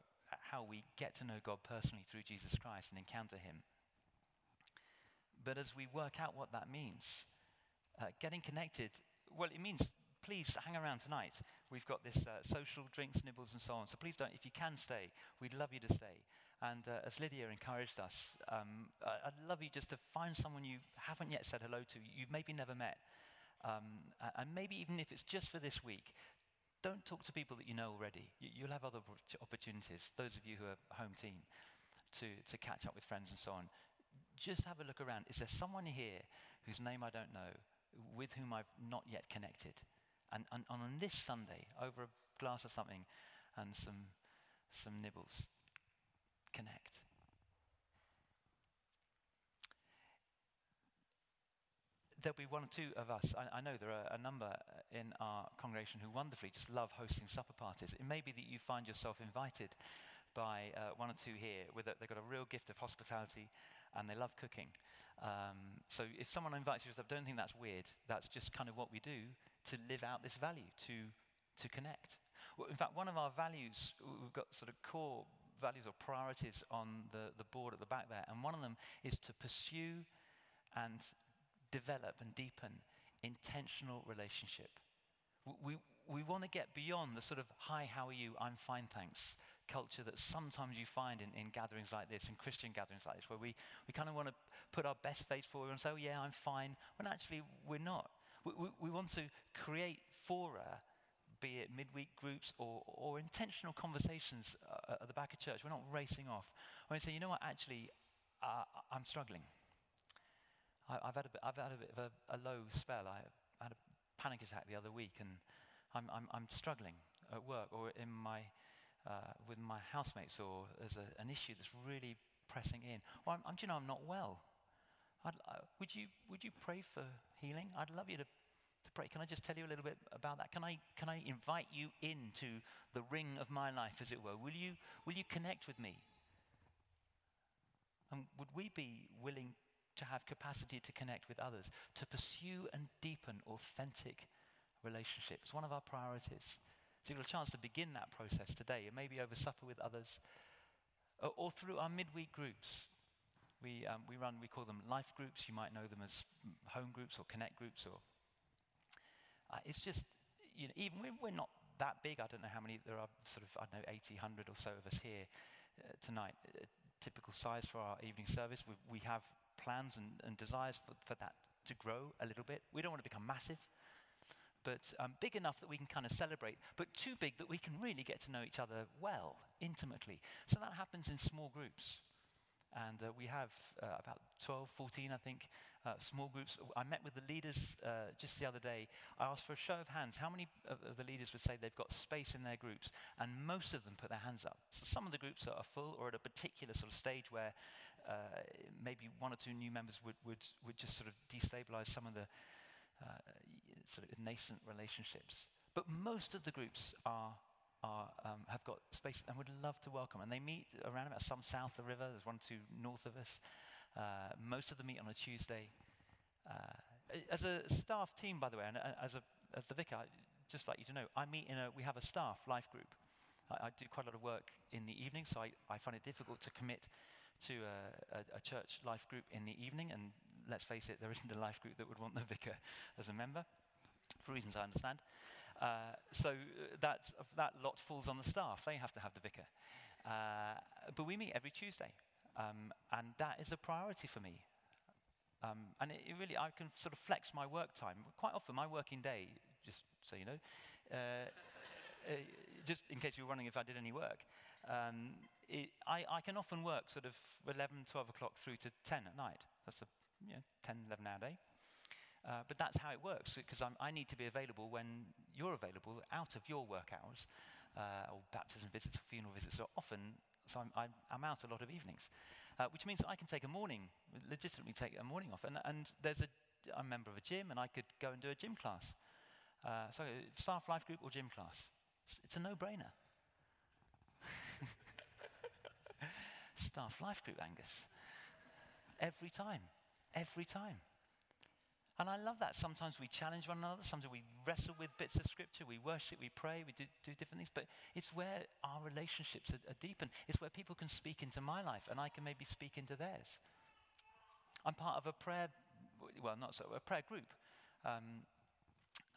[0.51, 3.63] how we get to know God personally through Jesus Christ and encounter Him.
[5.45, 7.25] But as we work out what that means,
[8.01, 8.91] uh, getting connected,
[9.37, 9.83] well, it means
[10.25, 11.35] please hang around tonight.
[11.71, 13.87] We've got this uh, social drinks, nibbles, and so on.
[13.87, 16.27] So please don't, if you can stay, we'd love you to stay.
[16.61, 20.79] And uh, as Lydia encouraged us, um, I'd love you just to find someone you
[20.97, 22.97] haven't yet said hello to, you've maybe never met,
[23.65, 26.15] um, and maybe even if it's just for this week,
[26.83, 28.31] don't talk to people that you know already.
[28.39, 29.01] You'll have other
[29.43, 31.43] opportunities, those of you who are home team,
[32.21, 33.69] to, to catch up with friends and so on.
[34.39, 35.27] Just have a look around.
[35.29, 36.21] Is there someone here
[36.67, 37.57] whose name I don't know,
[38.17, 39.75] with whom I've not yet connected?
[40.33, 43.05] And, and, and on this Sunday, over a glass of something
[43.57, 44.13] and some,
[44.73, 45.47] some nibbles,
[46.53, 47.06] connect.
[52.23, 53.35] There'll be one or two of us.
[53.37, 54.51] I, I, know there are a number
[54.93, 57.95] in our congregation who wonderfully just love hosting supper parties.
[57.99, 59.71] It may be that you find yourself invited
[60.35, 63.49] by uh, one or two here with a, they've got a real gift of hospitality
[63.97, 64.69] and they love cooking.
[65.23, 67.85] Um, so if someone invites you, I don't think that's weird.
[68.09, 69.33] That's just kind of what we do
[69.71, 70.93] to live out this value, to,
[71.63, 72.21] to connect.
[72.59, 75.25] Well, in fact, one of our values, we've got sort of core
[75.61, 78.77] values or priorities on the, the board at the back there, and one of them
[79.05, 80.05] is to pursue
[80.77, 81.01] and
[81.79, 82.73] develop and deepen
[83.23, 84.73] intentional relationship.
[85.63, 88.33] We, we want to get beyond the sort of, hi, how are you?
[88.41, 89.37] I'm fine, thanks
[89.69, 93.29] culture that sometimes you find in, in gatherings like this, in Christian gatherings like this,
[93.29, 93.55] where we,
[93.87, 94.35] we kind of want to
[94.73, 98.11] put our best face forward and say, oh, yeah, I'm fine, when actually we're not.
[98.45, 99.23] We, we, we want to
[99.55, 100.81] create fora,
[101.41, 105.61] be it midweek groups or, or intentional conversations uh, at the back of church.
[105.65, 106.47] We're not racing off.
[106.91, 107.91] We say, you know what, actually,
[108.43, 109.43] uh, I'm struggling.
[110.89, 113.05] I, have had a bit, I've had a bit of a, a, low spell.
[113.09, 113.19] I
[113.63, 115.31] had a panic attack the other week, and
[115.95, 116.95] I'm, I'm, I'm struggling
[117.33, 118.41] at work or in my,
[119.07, 122.17] uh, with my housemates, or there's a, an issue that's really
[122.49, 123.01] pressing in.
[123.27, 124.41] I'm, I'm, do you know, I'm not well.
[125.25, 125.31] Uh,
[125.81, 127.03] would, you, would you pray for
[127.41, 127.71] healing?
[127.77, 129.09] I'd love you to, to pray.
[129.09, 130.53] Can I just tell you a little bit about that?
[130.53, 132.63] Can I, can I invite you into
[132.95, 134.37] the ring of my life, as it were?
[134.37, 134.73] Will you,
[135.05, 135.99] will you connect with me?
[138.13, 139.55] And would we be willing
[139.97, 144.29] to have capacity to connect with others, to pursue and deepen authentic
[144.85, 145.43] relationships?
[145.47, 146.59] It's One of our priorities.
[147.03, 150.19] So you've got a chance to begin that process today, maybe over supper with others,
[151.23, 152.87] or, or through our midweek groups.
[153.63, 155.49] We, um, we run, we call them life groups.
[155.49, 156.25] You might know them as
[156.67, 157.87] home groups or connect groups.
[157.87, 157.99] Or
[159.53, 160.05] uh, it's just,
[160.57, 162.19] you know, even we're, we're, not that big.
[162.19, 163.09] I don't know how many there are.
[163.25, 165.31] Sort of, I don't know, 80, 100 or so of us here
[165.81, 166.35] uh, tonight.
[166.45, 166.67] Uh,
[167.01, 168.65] typical size for our evening service.
[168.67, 169.23] We, we have
[169.63, 171.33] plans and, and desires for, for that
[171.67, 172.63] to grow a little bit.
[172.73, 173.59] We don't want to become massive
[174.67, 177.57] but um, big enough that we can kind of celebrate, but too big that we
[177.57, 180.19] can really get to know each other well, intimately.
[180.49, 181.99] So that happens in small groups.
[182.77, 183.49] And uh, we have
[183.83, 185.49] uh, about 12, 14, I think,
[185.87, 186.59] uh, small groups.
[186.77, 188.89] I met with the leaders uh, just the other day.
[189.19, 190.19] I asked for a show of hands.
[190.19, 192.91] How many of, the leaders would say they've got space in their groups?
[193.19, 194.59] And most of them put their hands up.
[194.71, 197.55] So some of the groups are full or at a particular sort of stage where
[198.09, 198.13] uh,
[198.85, 202.15] maybe one or two new members would, would, would just sort of destabilize some of
[202.15, 202.27] the
[203.03, 203.33] uh,
[203.89, 205.47] sort of nascent relationships.
[205.75, 207.35] But most of the groups are
[207.87, 210.21] are, um, have got space and would love to welcome.
[210.21, 212.07] And they meet around about some south of the river.
[212.11, 213.39] There's one, two north of us.
[213.97, 215.71] Uh, most of them meet on a Tuesday.
[216.49, 216.75] Uh,
[217.31, 219.23] as a staff team, by the way, and uh, as, a,
[219.57, 220.11] as the vicar, I'd
[220.51, 222.89] just like you to know, I meet in a, we have a staff life group.
[223.51, 225.97] I, I do quite a lot of work in the evening, so I, I find
[225.97, 226.89] it difficult to commit
[227.47, 229.91] to a, a, a, church life group in the evening.
[229.93, 230.11] And
[230.51, 232.57] let's face it, there isn't a life group that would want the vicar
[232.99, 233.45] as a member,
[234.23, 234.99] for reasons I understand.
[235.61, 238.63] Uh, so uh, that, that lot falls on the staff.
[238.65, 239.47] They have to have the vicar.
[240.07, 240.61] Uh,
[240.95, 241.91] but we meet every Tuesday.
[242.39, 244.41] Um, and that is a priority for me.
[245.43, 247.97] Um, and it, it, really, I can sort of flex my work time.
[248.17, 249.29] Quite often, my working day,
[249.65, 250.39] just so you know,
[250.93, 251.29] uh,
[252.09, 252.13] uh,
[252.65, 254.21] just in case you were wondering if I did any work,
[254.69, 255.17] um,
[255.49, 257.15] it, I, I, can often work sort of
[257.49, 259.45] 11, 12 o'clock through to 10 at night.
[259.65, 259.87] That's a
[260.27, 261.37] you know, 10, 11 hour day.
[262.27, 266.03] Uh, but that's how it works because I need to be available when you're available
[266.13, 267.27] out of your work hours,
[267.77, 269.57] uh, or baptism visits or funeral visits.
[269.57, 270.15] So often,
[270.47, 272.11] so I'm, I'm, I'm out a lot of evenings,
[272.59, 273.83] uh, which means I can take a morning,
[274.29, 275.45] legitimately take a morning off.
[275.45, 276.27] And, and there's a,
[276.77, 278.93] I'm a member of a gym, and I could go and do a gym class.
[279.65, 280.03] Uh, so
[280.35, 281.55] staff life group or gym class.
[282.07, 282.91] It's, it's a no-brainer.
[286.57, 287.85] staff life group, Angus.
[288.99, 289.61] Every time.
[290.15, 290.77] Every time.
[291.99, 292.55] And I love that.
[292.55, 296.29] Sometimes we challenge one another, sometimes we wrestle with bits of scripture, we worship, we
[296.29, 300.11] pray, we do, do different things, but it's where our relationships are, are deepened.
[300.29, 303.41] It's where people can speak into my life and I can maybe speak into theirs.
[304.67, 305.49] I'm part of a prayer,
[306.23, 307.33] well, not so, a prayer group.
[307.85, 308.27] Um,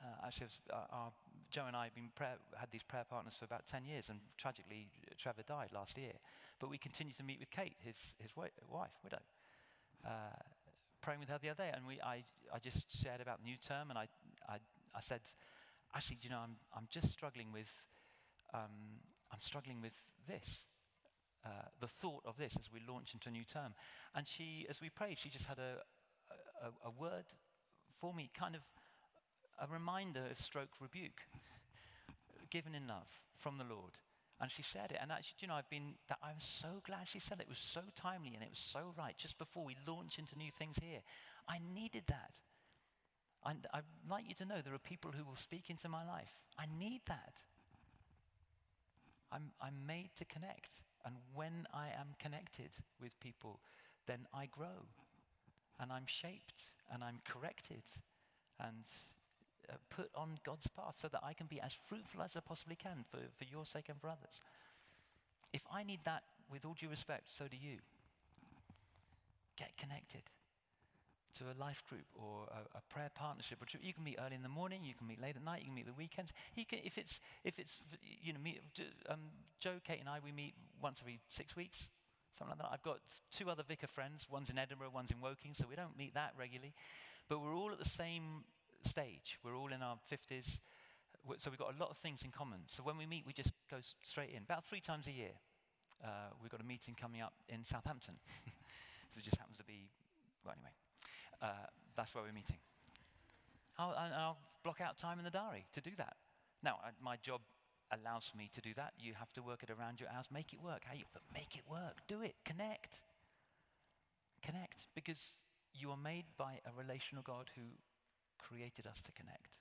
[0.02, 1.12] uh, actually, uh, our,
[1.52, 4.20] Joe and I have been prayer, had these prayer partners for about 10 years, and
[4.38, 4.88] tragically,
[5.18, 6.13] Trevor died last year.
[6.60, 9.20] But we continue to meet with Kate, his, his wife, widow.
[10.06, 10.38] Uh,
[11.02, 13.58] praying with her the other day, and we, I, I just shared about the new
[13.58, 14.08] term, and I,
[14.48, 14.58] I,
[14.96, 15.22] I said,
[15.96, 17.72] actually, you know, I'm, I'm just struggling with,
[18.54, 19.00] um,
[19.32, 19.94] I'm struggling with
[20.28, 20.64] this,
[21.46, 23.74] uh, the thought of this as we launch into a new term.
[24.14, 25.84] And she, as we prayed, she just had a,
[26.66, 27.26] a, a word
[28.00, 28.62] for me, kind of
[29.62, 31.22] a reminder of stroke rebuke,
[32.50, 33.98] given in love from the Lord.
[34.41, 34.99] And she said it.
[35.02, 37.43] And actually, you know, I've been, that I was so glad she said it.
[37.43, 40.52] It was so timely and it was so right just before we launch into new
[40.52, 41.02] things here.
[41.47, 42.32] I needed that.
[43.45, 46.32] And I'd like you to know there are people who will speak into my life.
[46.58, 47.34] I need that.
[49.32, 50.84] I'm, I'm made to connect.
[51.06, 52.71] And when I am connected
[53.02, 53.60] with people,
[54.08, 54.88] then I grow.
[55.80, 57.84] And I'm shaped and I'm corrected.
[58.60, 58.84] And
[59.69, 62.76] uh, put on God's path so that I can be as fruitful as I possibly
[62.76, 64.39] can for, for your sake and for others.
[65.54, 67.78] If I need that, with all due respect, so do you.
[69.58, 70.24] Get connected
[71.38, 73.60] to a life group or a, a prayer partnership.
[73.82, 75.76] You can meet early in the morning, you can meet late at night, you can
[75.76, 76.32] meet the weekends.
[76.56, 77.82] Can, if it's, if it's,
[78.22, 78.39] you know,
[79.10, 79.19] um,
[79.60, 81.88] Joe, Kate, and I, we meet once every six weeks,
[82.38, 82.74] something like that.
[82.74, 83.00] I've got
[83.32, 84.28] two other vicar friends.
[84.30, 86.74] One's in Edinburgh, one's in Woking, so we don't meet that regularly.
[87.28, 88.43] But we're all at the same
[88.84, 89.39] stage.
[89.44, 90.60] We're all in our 50s,
[91.38, 92.60] so we've got a lot of things in common.
[92.68, 94.44] So when we meet, we just go straight in.
[94.44, 95.36] About three times a year,
[96.04, 98.15] uh, we've got a meeting coming up in Southampton.
[98.46, 99.89] so it just happens to be,
[100.44, 100.72] well, anyway,
[101.42, 102.58] uh, that's where we're meeting.
[103.78, 106.18] I'll, I'll, block out time in the diary to do that.
[106.62, 107.39] Now, I, my job
[107.92, 108.92] allows me to do that.
[109.00, 110.26] You have to work it around your hours.
[110.32, 110.82] Make it work.
[110.84, 112.02] How You, but make it work.
[112.10, 112.36] Do it.
[112.44, 113.00] Connect.
[114.44, 114.88] Connect.
[114.96, 115.34] Because
[115.74, 117.62] you are made by a relational God who
[118.39, 119.60] created us to connect.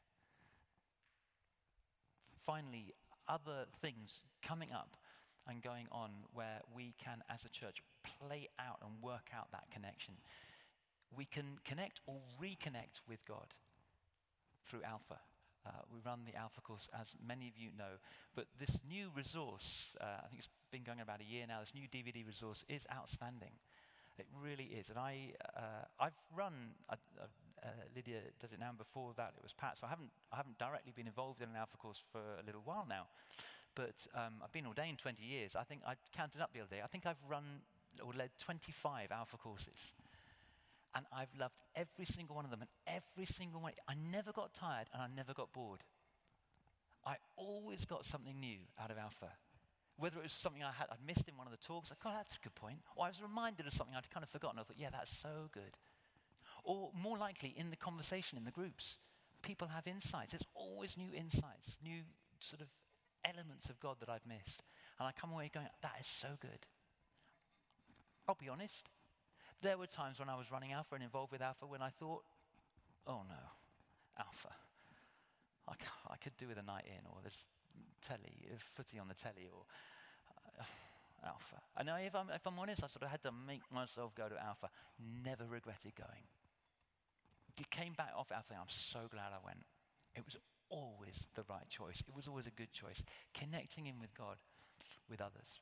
[2.48, 2.94] finally,
[3.28, 4.96] other things coming up
[5.46, 7.82] and going on where we can, as a church,
[8.20, 10.14] play out and work out that connection.
[11.14, 13.52] We can connect or reconnect with God
[14.64, 15.20] through Alpha.
[15.66, 18.00] Uh, we run the Alpha course, as many of you know.
[18.34, 21.74] But this new resource, uh, I think it's been going about a year now, this
[21.74, 23.52] new DVD resource is outstanding.
[24.18, 24.88] It really is.
[24.88, 26.54] And I, uh, I've run,
[26.88, 26.96] uh,
[27.62, 30.36] uh, Lydia does it now, and before that it was Pat, so I haven't, I
[30.36, 33.06] haven't directly been involved in an Alpha course for a little while now.
[33.74, 35.54] But um, I've been ordained 20 years.
[35.54, 36.82] I think I counted up the other day.
[36.82, 37.62] I think I've run
[38.04, 39.94] or led 25 Alpha courses.
[40.94, 43.72] And I've loved every single one of them, and every single one.
[43.86, 45.80] I never got tired and I never got bored.
[47.06, 49.30] I always got something new out of Alpha.
[49.96, 52.14] Whether it was something I had, I'd missed in one of the talks, I like,
[52.14, 52.78] oh, that's a good point.
[52.96, 54.58] Or I was reminded of something I'd kind of forgotten.
[54.58, 55.74] I thought, yeah, that's so good.
[56.68, 58.96] Or more likely, in the conversation in the groups,
[59.40, 60.32] people have insights.
[60.32, 62.02] There's always new insights, new
[62.40, 62.68] sort of
[63.24, 64.62] elements of God that I've missed.
[65.00, 66.66] And I come away going, that is so good.
[68.28, 68.84] I'll be honest,
[69.62, 72.22] there were times when I was running Alpha and involved with Alpha when I thought,
[73.06, 73.42] oh no,
[74.18, 74.52] Alpha.
[75.66, 75.72] I,
[76.12, 77.46] I could do with a night in, or there's
[78.06, 79.64] telly, footy on the telly, or
[80.60, 80.64] uh,
[81.26, 81.62] Alpha.
[81.78, 84.36] And if I'm, if I'm honest, I sort of had to make myself go to
[84.44, 84.68] Alpha.
[85.24, 86.28] Never regretted going.
[87.58, 88.54] It came back off Alpha.
[88.54, 89.64] I'm so glad I went.
[90.14, 90.36] It was
[90.70, 92.02] always the right choice.
[92.06, 93.02] It was always a good choice.
[93.34, 94.36] Connecting in with God,
[95.08, 95.60] with others.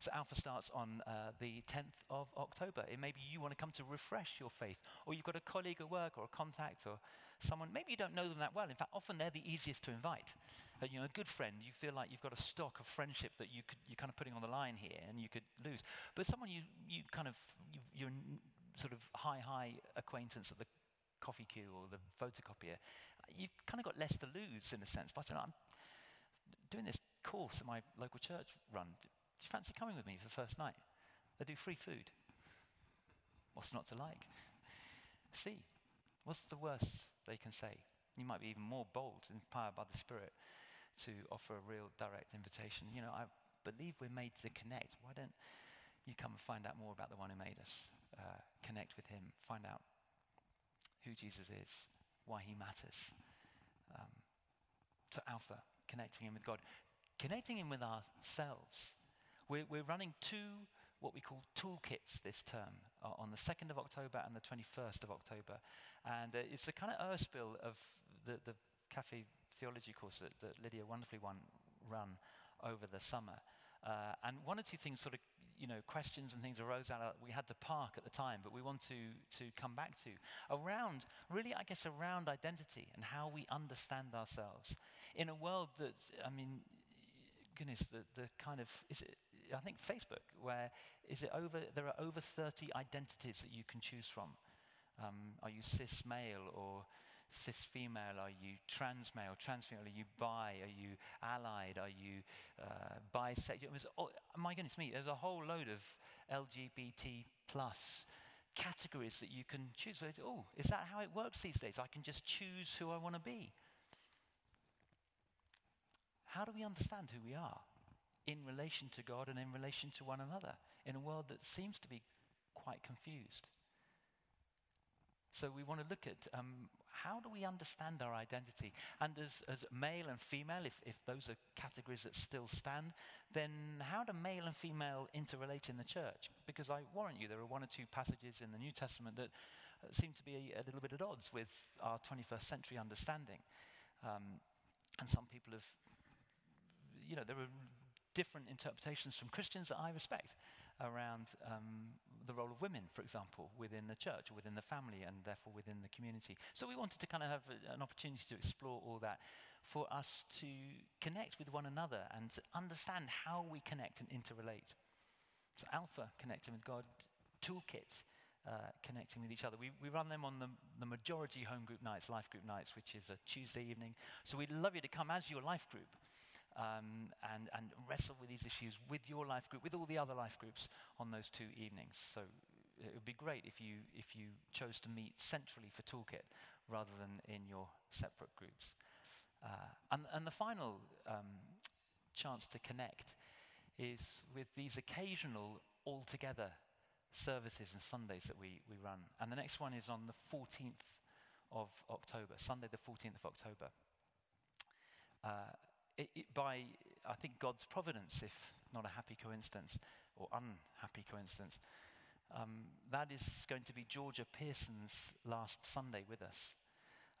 [0.00, 2.84] So Alpha starts on uh, the 10th of October.
[2.90, 5.76] It maybe you want to come to refresh your faith, or you've got a colleague
[5.78, 6.98] at work or a contact or
[7.38, 7.68] someone.
[7.72, 8.68] Maybe you don't know them that well.
[8.68, 10.34] In fact, often they're the easiest to invite.
[10.82, 13.30] Uh, you know, a good friend, you feel like you've got a stock of friendship
[13.38, 15.78] that you could, you're kind of putting on the line here and you could lose.
[16.16, 17.36] But someone you, you kind of,
[17.94, 18.08] you,
[18.76, 20.66] sort of high, high acquaintance at the
[21.20, 22.76] coffee queue or the photocopier,
[23.36, 25.10] you've kind of got less to lose in a sense.
[25.14, 25.52] But know, I'm
[26.70, 28.88] doing this course that my local church run
[29.42, 30.78] do you fancy coming with me for the first night?
[31.38, 32.14] They do free food.
[33.54, 34.22] What's not to like?
[35.34, 35.64] See,
[36.24, 37.82] what's the worst they can say?
[38.16, 40.32] You might be even more bold, inspired by the Spirit,
[41.04, 42.86] to offer a real direct invitation.
[42.94, 43.24] You know, I
[43.64, 44.94] believe we're made to connect.
[45.02, 45.34] Why don't
[46.06, 47.88] you come and find out more about the one who made us?
[48.18, 49.82] Uh, connect with him, find out
[51.04, 51.68] who Jesus is,
[52.26, 52.96] why he matters.
[53.94, 54.06] Um,
[55.12, 56.60] to Alpha, connecting him with God,
[57.18, 58.94] connecting him with ourselves
[59.52, 60.64] we're, we're running two
[61.00, 65.10] what we call toolkits this term on the 2nd of October and the 21st of
[65.10, 65.58] October.
[66.06, 67.76] And uh, it's a kind of Erspiel of
[68.24, 68.54] the, the
[68.88, 69.26] cafe
[69.58, 71.36] theology course that, that Lydia wonderfully won,
[71.90, 72.16] run
[72.64, 73.42] over the summer.
[73.84, 75.20] Uh, and one or two things sort of,
[75.62, 78.40] you know, questions and things arose out of, we had to park at the time,
[78.42, 78.98] but we want to,
[79.38, 80.10] to come back to.
[80.50, 84.74] Around, really, I guess, around identity and how we understand ourselves.
[85.14, 85.94] In a world that,
[86.26, 86.62] I mean,
[87.56, 89.14] goodness, the, the kind of, is it,
[89.54, 90.72] I think Facebook, where
[91.08, 94.30] is it over, there are over 30 identities that you can choose from.
[95.00, 96.86] Um, are you cis male or
[97.32, 98.18] cis female?
[98.20, 99.84] Are you trans male, trans female?
[99.84, 100.56] Are you bi?
[100.62, 100.90] Are you
[101.22, 101.78] allied?
[101.78, 102.22] Are you
[102.62, 103.72] uh, bisexual?
[103.72, 105.82] Was, oh, my goodness me, there's a whole load of
[106.32, 108.04] LGBT plus
[108.54, 110.02] categories that you can choose.
[110.24, 111.74] Oh, is that how it works these days?
[111.78, 113.52] I can just choose who I want to be.
[116.26, 117.60] How do we understand who we are?
[118.26, 120.54] in relation to God and in relation to one another
[120.86, 122.02] in a world that seems to be
[122.54, 123.46] quite confused.
[125.32, 128.72] So we want to look at um, how do we understand our identity?
[129.00, 132.92] And as, as male and female, if, if those are categories that still stand,
[133.32, 136.30] then how do male and female interrelate in the church?
[136.46, 139.30] Because I warrant you, there are one or two passages in the New Testament that
[139.82, 143.38] uh, seem to be a, a, little bit at odds with our 21st century understanding.
[144.04, 144.38] Um,
[145.00, 145.66] and some people have,
[147.08, 147.50] you know, there are
[148.14, 150.36] different interpretations from Christians that I respect
[150.82, 155.16] around um, the role of women, for example, within the church within the family and
[155.24, 156.36] therefore within the community.
[156.54, 159.18] So we wanted to kind of have a, an opportunity to explore all that
[159.64, 160.46] for us to
[161.00, 164.74] connect with one another and to understand how we connect and interrelate.
[165.56, 166.84] So Alpha, connecting with God,
[167.42, 168.02] Toolkit,
[168.46, 169.56] uh, connecting with each other.
[169.58, 170.48] We, we run them on the,
[170.80, 173.94] the majority home group nights, life group nights, which is a Tuesday evening.
[174.24, 175.86] So we'd love you to come as your life group
[176.56, 180.14] um, and, and wrestle with these issues with your life group, with all the other
[180.14, 181.96] life groups on those two evenings.
[182.14, 182.20] So
[182.78, 186.24] it would be great if you, if you chose to meet centrally for Toolkit
[186.68, 188.70] rather than in your separate groups.
[189.44, 191.58] Uh, and, and the final um,
[192.14, 193.14] chance to connect
[193.78, 196.50] is with these occasional all together
[197.12, 199.00] services and Sundays that we, we run.
[199.20, 200.94] And the next one is on the 14th
[201.50, 203.70] of October, Sunday, the 14th of October.
[205.24, 205.52] uh,
[205.98, 206.64] it, by,
[207.08, 208.34] I think, God's providence, if
[208.72, 209.78] not a happy coincidence
[210.16, 211.58] or unhappy coincidence,
[212.34, 216.54] um, that is going to be Georgia Pearson's last Sunday with us.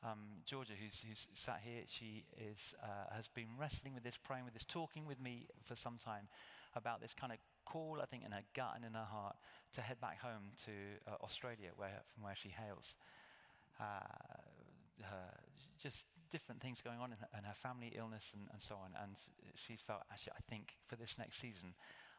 [0.04, 4.44] Um, Georgia, who's, who's, sat here, she is, uh, has been wrestling with this, praying
[4.44, 6.28] with this, talking with me for some time
[6.74, 9.36] about this kind of call, I think, in her gut and in her heart
[9.74, 10.72] to head back home to
[11.06, 12.94] uh, Australia, where, from where she hails.
[13.78, 14.00] Uh,
[15.02, 15.38] her,
[15.80, 18.96] just different things going on in her, in her family, illness, and, and, so on.
[19.02, 19.14] And
[19.54, 21.74] she felt, actually, I think for this next season,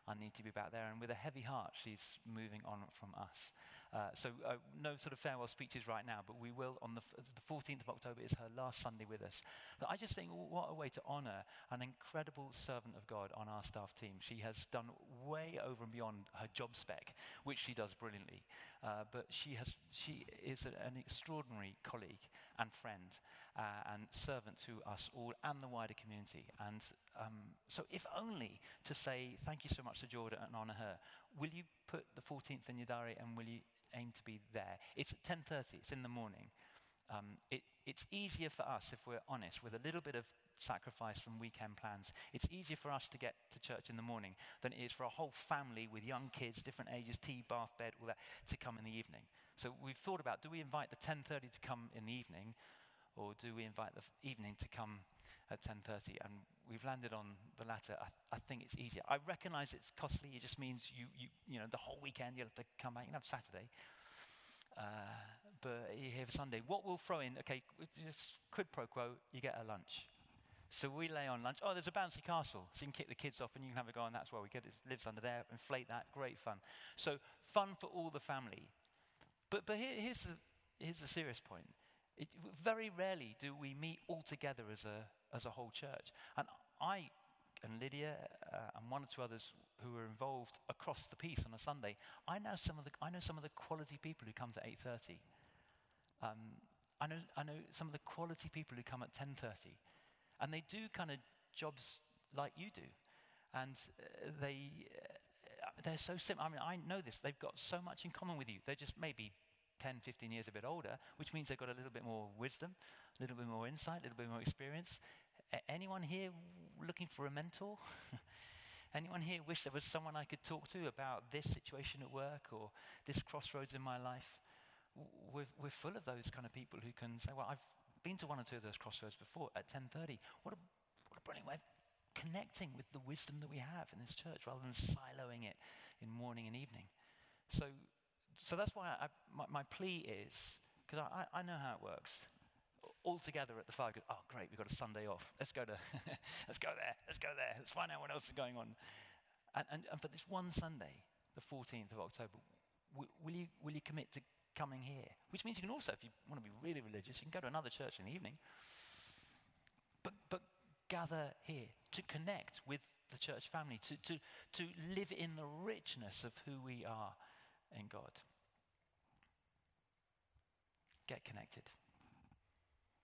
[0.07, 0.87] I need to be back there.
[0.91, 3.51] And with a heavy heart, she's moving on from us.
[3.93, 7.01] Uh, so uh, no sort of farewell speeches right now, but we will on the,
[7.15, 9.41] the 14th of October is her last Sunday with us.
[9.79, 13.47] But I just think what a way to honour an incredible servant of God on
[13.47, 14.15] our staff team.
[14.19, 14.85] She has done
[15.27, 18.41] way over and beyond her job spec, which she does brilliantly.
[18.83, 23.13] Uh, but she, has, she is an extraordinary colleague and friend
[23.57, 26.45] uh, and servant to us all and the wider community.
[26.65, 26.81] And
[27.19, 30.97] um, so, if only to say thank you so much to Georgia and honour her,
[31.39, 33.59] will you put the 14th in your diary and will you
[33.95, 34.77] aim to be there?
[34.95, 35.75] It's at 10:30.
[35.79, 36.49] It's in the morning.
[37.11, 40.25] Um, it, it's easier for us, if we're honest, with a little bit of
[40.57, 42.11] sacrifice from weekend plans.
[42.31, 45.03] It's easier for us to get to church in the morning than it is for
[45.03, 48.77] a whole family with young kids, different ages, tea, bath, bed, all that, to come
[48.79, 49.21] in the evening.
[49.55, 52.55] So we've thought about: do we invite the 10:30 to come in the evening,
[53.15, 54.99] or do we invite the evening to come
[55.51, 56.33] at 10.30 and
[56.69, 60.41] we've landed on the latter I, I, think it's easier i recognize it's costly it
[60.41, 63.07] just means you, you, you know the whole weekend you'll have to come back you
[63.07, 63.67] can have saturday
[64.77, 64.81] uh,
[65.61, 67.61] but here for sunday what we'll throw in okay
[68.05, 70.07] just quid pro quo you get a lunch
[70.73, 71.59] so we lay on lunch.
[71.61, 72.67] Oh, there's a bouncy castle.
[72.73, 74.33] So you can kick the kids off and you can have a go, and that's
[74.33, 74.73] where we get it.
[74.89, 75.43] lives under there.
[75.51, 76.07] Inflate that.
[76.11, 76.57] Great fun.
[76.95, 78.69] So fun for all the family.
[79.51, 80.35] But, but here, here's, the,
[80.79, 81.65] here's the serious point.
[82.17, 82.27] It,
[82.63, 86.13] very rarely do we meet all together as a, as a whole church.
[86.37, 86.47] And
[86.81, 87.09] I
[87.63, 88.15] and Lydia
[88.53, 89.53] uh, and one or two others
[89.83, 91.95] who were involved across the piece on a Sunday,
[92.27, 94.59] I know some of the, I know some of the quality people who come to
[94.59, 95.17] 8.30.
[96.21, 96.59] Um,
[97.01, 99.75] I, know, I know some of the quality people who come at 10.30.
[100.41, 101.17] And they do kind of
[101.55, 101.99] jobs
[102.35, 102.81] like you do.
[103.53, 104.71] And uh, they,
[105.63, 106.45] uh, they're so simple.
[106.45, 107.17] I mean, I know this.
[107.17, 108.59] They've got so much in common with you.
[108.65, 109.31] They're just maybe
[109.83, 112.75] 10, 15 years a bit older, which means they've got a little bit more wisdom,
[113.19, 114.99] a little bit more insight, a little bit more experience.
[115.51, 116.29] A- anyone here
[116.85, 117.77] looking for a mentor?
[118.95, 122.53] Anyone here wish there was someone I could talk to about this situation at work
[122.53, 122.69] or
[123.07, 124.37] this crossroads in my life?
[125.33, 127.65] We're, we're full of those kind of people who can say, well, I've
[128.03, 130.19] been to one or two of those crossroads before at 10.30.
[130.43, 130.61] What a,
[131.09, 131.65] what a brilliant way of
[132.13, 135.57] connecting with the wisdom that we have in this church rather than siloing it
[135.99, 136.85] in morning and evening.
[137.49, 137.65] So
[138.37, 142.19] so that's why I, my, my, plea is because I, I, know how it works.
[143.03, 145.31] All together at the fire, oh great, we've got a Sunday off.
[145.39, 145.77] Let's go to,
[146.47, 146.95] let's go there.
[147.07, 147.55] Let's go there.
[147.57, 148.75] Let's find out what else is going on.
[149.55, 151.03] And, and, and for this one Sunday,
[151.35, 152.39] the 14th of October,
[152.93, 154.21] w- will you will you commit to
[154.55, 155.09] coming here?
[155.31, 157.41] Which means you can also, if you want to be really religious, you can go
[157.41, 158.37] to another church in the evening.
[160.03, 160.41] But but
[160.89, 162.81] gather here to connect with
[163.13, 164.19] the church family, to, to,
[164.53, 164.63] to
[164.95, 167.13] live in the richness of who we are
[167.77, 168.11] in God.
[171.07, 171.63] Get connected.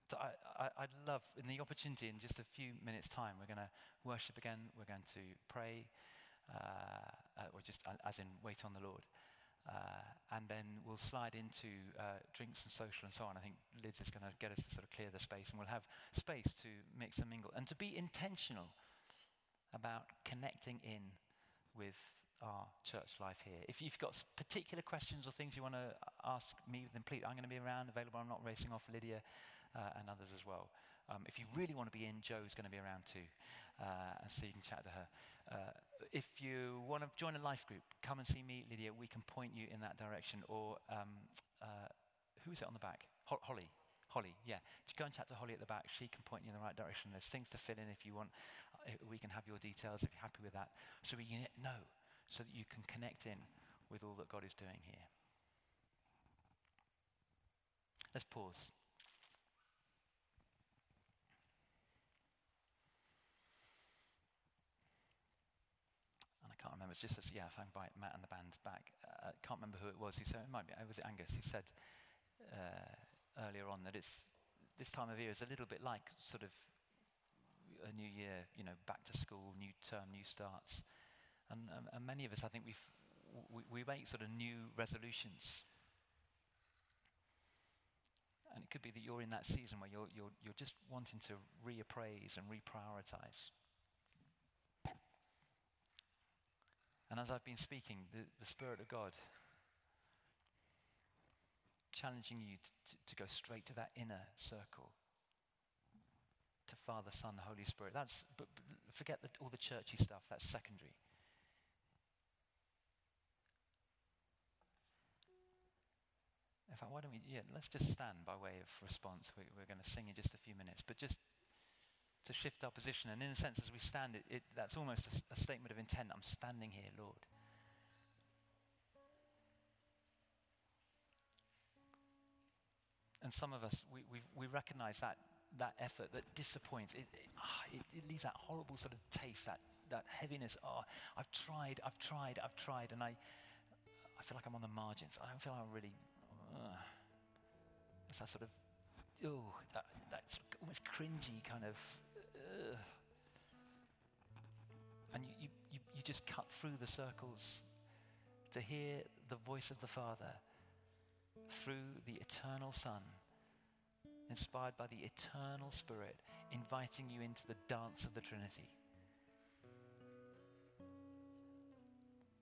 [0.09, 3.61] So I, would love, in the opportunity, in just a few minutes' time, we're going
[3.61, 3.69] to
[4.03, 4.57] worship again.
[4.73, 5.85] We're going to pray,
[6.49, 6.57] uh,
[7.37, 9.05] uh, or just uh, as in wait on the Lord.
[9.69, 10.01] Uh,
[10.33, 13.37] and then we'll slide into uh, drinks and social and so on.
[13.37, 13.53] I think
[13.83, 15.85] Liz is going to get us to sort of clear the space, and we'll have
[16.17, 18.73] space to mix and mingle and to be intentional
[19.73, 21.13] about connecting in
[21.77, 21.93] with
[22.41, 23.61] our church life here.
[23.67, 25.93] If you've got particular questions or things you want to
[26.25, 28.19] ask me, then please, I'm going to be around, available.
[28.19, 29.21] I'm not racing off Lydia
[29.75, 30.69] uh, and others as well.
[31.09, 33.25] Um, if you really want to be in, Joe's going to be around too,
[33.81, 35.07] uh, so you can chat to her.
[35.49, 35.73] Uh,
[36.13, 38.91] if you want to join a life group, come and see me, Lydia.
[38.93, 40.45] We can point you in that direction.
[40.47, 41.09] Or um,
[41.61, 41.89] uh,
[42.45, 43.09] who is it on the back?
[43.25, 43.69] Ho- Holly.
[44.09, 44.57] Holly, yeah.
[44.97, 45.85] Go and chat to Holly at the back.
[45.85, 47.11] She can point you in the right direction.
[47.13, 48.29] There's things to fill in if you want.
[48.73, 50.69] Uh, we can have your details if you're happy with that.
[51.03, 51.85] So we can know
[52.29, 53.41] so that you can connect in
[53.91, 55.09] with all that God is doing here.
[58.13, 58.71] Let's pause.
[66.41, 66.93] And I can't remember.
[66.93, 69.61] It's just as, yeah, if I invite Matt and the band back, uh, I can't
[69.61, 70.17] remember who it was.
[70.17, 71.29] He said, it might be, was it Angus?
[71.33, 71.65] He said
[72.53, 74.25] uh, earlier on that it's,
[74.77, 76.49] this time of year is a little bit like sort of
[77.85, 80.81] a new year, you know, back to school, new term, new starts.
[81.51, 81.61] And,
[81.93, 82.75] and many of us, I think, we
[83.53, 85.63] we, we make sort of new resolutions.
[88.53, 91.19] And it could be that you're in that season where you're, you're, you're just wanting
[91.27, 91.33] to
[91.65, 93.51] reappraise and reprioritize.
[97.11, 99.13] And as I've been speaking, the, the Spirit of God
[101.91, 104.91] challenging you to, to, to go straight to that inner circle
[106.67, 107.93] to Father, Son, Holy Spirit.
[107.93, 110.93] That's, but, but forget the, all the churchy stuff, that's secondary.
[116.69, 119.31] In fact, why don't we, yeah, let's just stand by way of response.
[119.37, 121.17] We, we're going to sing in just a few minutes, but just
[122.25, 123.09] to shift our position.
[123.09, 125.79] And in a sense, as we stand, it, it that's almost a, a statement of
[125.79, 126.09] intent.
[126.13, 127.25] I'm standing here, Lord.
[133.21, 134.01] And some of us, we,
[134.35, 135.17] we recognize that,
[135.57, 136.93] that effort that disappoints.
[136.93, 139.59] It, it, oh, it, it, leaves that horrible sort of taste, that,
[139.89, 140.55] that heaviness.
[140.63, 140.81] Oh,
[141.17, 143.17] I've tried, I've tried, I've tried, and I,
[144.17, 145.17] I feel like I'm on the margins.
[145.21, 145.93] I don't feel like I'm really.
[146.55, 146.81] Uh,
[148.09, 148.49] it's that sort of,
[149.25, 151.97] oh, that, that sort of almost cringy kind of.
[152.35, 152.75] Uh,
[155.13, 157.61] and you, you, you just cut through the circles
[158.53, 160.33] to hear the voice of the Father
[161.49, 163.01] through the eternal Son,
[164.29, 166.15] inspired by the eternal Spirit,
[166.51, 168.69] inviting you into the dance of the Trinity.